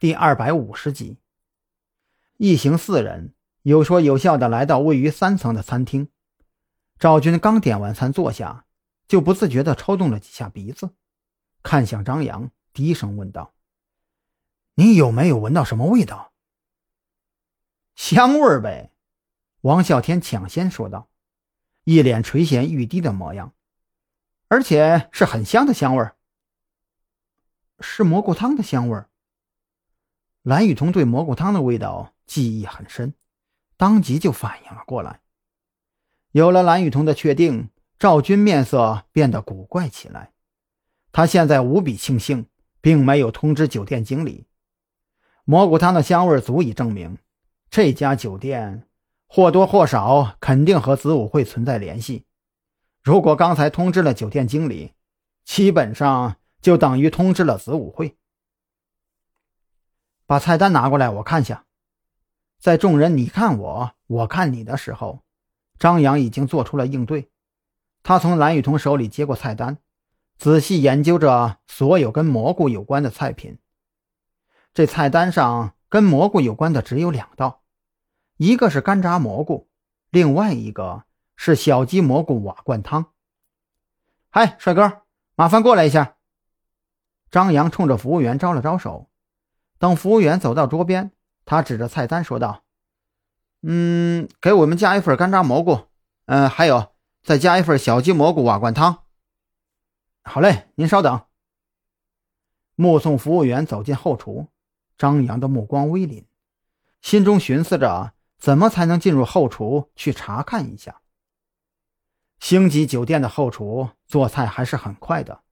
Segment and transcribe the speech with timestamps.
[0.00, 1.18] 第二百五十集。
[2.36, 6.08] 一行四人有说有笑的来到位于三层的餐厅。
[7.00, 8.64] 赵军刚点完餐坐下，
[9.08, 10.90] 就不自觉的抽动了几下鼻子，
[11.64, 13.52] 看向张扬，低声问道
[14.76, 16.32] ：“你有没有闻到什么味道
[17.96, 18.92] ？”“香味儿呗。”
[19.62, 21.08] 王啸天抢先说道，
[21.82, 23.52] 一脸垂涎欲滴的模样，
[24.46, 26.16] 而且是很香的香味儿。
[27.80, 29.10] 是蘑菇汤的香味儿。
[30.48, 33.12] 蓝雨桐对蘑菇汤的味道记忆很深，
[33.76, 35.20] 当即就反应了过来。
[36.32, 37.68] 有了蓝雨桐的确定，
[37.98, 40.32] 赵军面色变得古怪起来。
[41.12, 42.46] 他现在无比庆幸，
[42.80, 44.46] 并没有通知酒店经理。
[45.44, 47.18] 蘑菇汤的香味足以证明，
[47.68, 48.84] 这家酒店
[49.26, 52.24] 或多或少肯定和子午会存在联系。
[53.02, 54.94] 如果刚才通知了酒店经理，
[55.44, 56.36] 基本上……
[56.62, 58.16] 就等于通知了子午会。
[60.28, 61.64] 把菜单拿过来，我看下。
[62.58, 65.24] 在众人你看我，我看你的时候，
[65.78, 67.30] 张扬已经做出了应对。
[68.02, 69.78] 他从蓝雨桐手里接过菜单，
[70.36, 73.58] 仔细研究着所有跟蘑菇有关的菜品。
[74.74, 77.62] 这菜单上跟蘑菇有关的只有两道，
[78.36, 79.70] 一个是干炸蘑菇，
[80.10, 81.04] 另外一个
[81.36, 83.14] 是小鸡蘑菇瓦罐汤。
[84.28, 85.04] 嗨，帅哥，
[85.36, 86.16] 麻烦过来一下。
[87.30, 89.08] 张扬冲着服务员招了招手，
[89.78, 91.12] 等服务员走到桌边，
[91.44, 92.64] 他指着菜单说道
[93.62, 95.86] ：“嗯，给我们加一份干炸蘑菇，
[96.26, 99.04] 嗯，还有再加一份小鸡蘑菇瓦罐汤。
[100.24, 101.22] ”“好嘞，您稍等。”
[102.74, 104.48] 目送服务员走进后厨，
[104.96, 106.24] 张扬的目光微凛，
[107.00, 111.00] 心中寻思着怎么才能进入后厨去查看一下。
[112.38, 115.42] 星级酒店的后厨做菜还是很快的。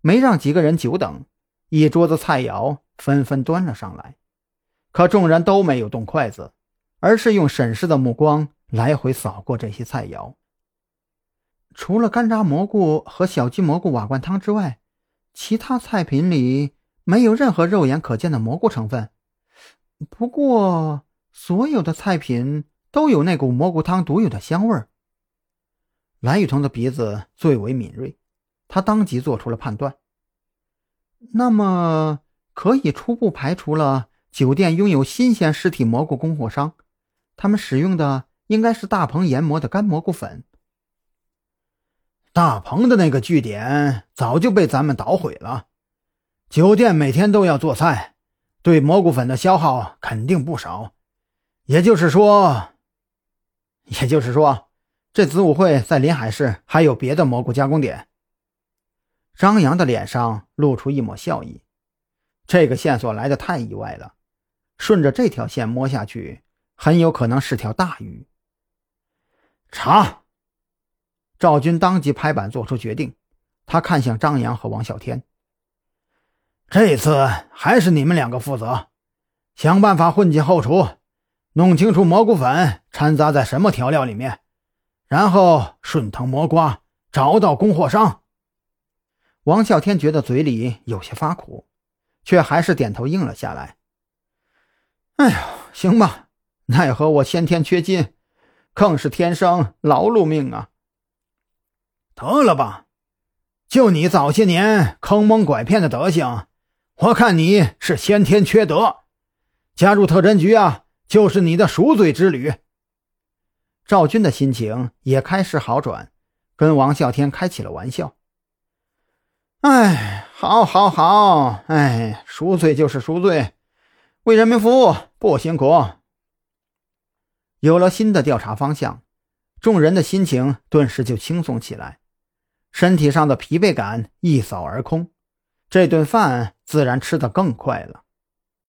[0.00, 1.24] 没让几个人久等，
[1.68, 4.16] 一桌子菜肴纷纷端了上来，
[4.92, 6.52] 可众人都没有动筷子，
[7.00, 10.34] 而是用审视的目光来回扫过这些菜肴。
[11.74, 14.78] 除了干炸蘑菇和小鸡蘑菇瓦罐汤之外，
[15.34, 16.74] 其他菜品里
[17.04, 19.10] 没有任何肉眼可见的蘑菇成分。
[20.08, 24.88] 不过，所有的菜品都有那股蘑菇汤独有的香味儿。
[26.20, 28.16] 蓝雨桐的鼻子最为敏锐。
[28.68, 29.96] 他当即做出了判断。
[31.32, 32.20] 那么，
[32.54, 36.72] 可以初步排除了酒店拥有新鲜尸体蘑菇供货商，
[37.36, 40.44] 他们使用的应该是大棚研磨的干蘑菇粉。
[42.32, 45.66] 大棚的那个据点早就被咱们捣毁了，
[46.50, 48.14] 酒店每天都要做菜，
[48.62, 50.92] 对蘑菇粉的消耗肯定不少。
[51.64, 52.68] 也就是说，
[53.84, 54.68] 也就是说，
[55.12, 58.06] 这子午会在临海市还有别的蘑菇加工点。
[59.36, 61.60] 张扬的脸上露出一抹笑意，
[62.46, 64.14] 这个线索来的太意外了。
[64.78, 66.42] 顺着这条线摸下去，
[66.74, 68.26] 很有可能是条大鱼。
[69.70, 70.22] 查！
[71.38, 73.14] 赵军当即拍板做出决定，
[73.66, 75.22] 他看向张扬和王小天
[76.68, 78.88] ：“这次还是你们两个负责，
[79.54, 80.88] 想办法混进后厨，
[81.52, 84.40] 弄清楚蘑菇粉掺杂在什么调料里面，
[85.08, 86.80] 然后顺藤摸瓜，
[87.12, 88.22] 找到供货商。”
[89.46, 91.68] 王啸天觉得嘴里有些发苦，
[92.24, 93.76] 却还是点头应了下来。
[95.14, 96.30] 哎呀，行吧，
[96.66, 98.12] 奈何我先天缺金，
[98.74, 100.70] 更是天生劳碌命啊！
[102.16, 102.86] 得了吧，
[103.68, 106.48] 就你早些年坑蒙拐骗的德行，
[106.96, 109.04] 我看你是先天缺德。
[109.76, 112.52] 加入特侦局啊，就是你的赎罪之旅。
[113.84, 116.10] 赵军的心情也开始好转，
[116.56, 118.16] 跟王啸天开起了玩笑。
[119.68, 121.64] 哎，好，好，好！
[121.66, 123.54] 哎，赎罪就是赎罪，
[124.22, 125.84] 为人民服务不辛苦。
[127.58, 129.02] 有了新的调查方向，
[129.60, 131.98] 众人的心情顿时就轻松起来，
[132.70, 135.10] 身体上的疲惫感一扫而空，
[135.68, 138.04] 这顿饭自然吃得更快了。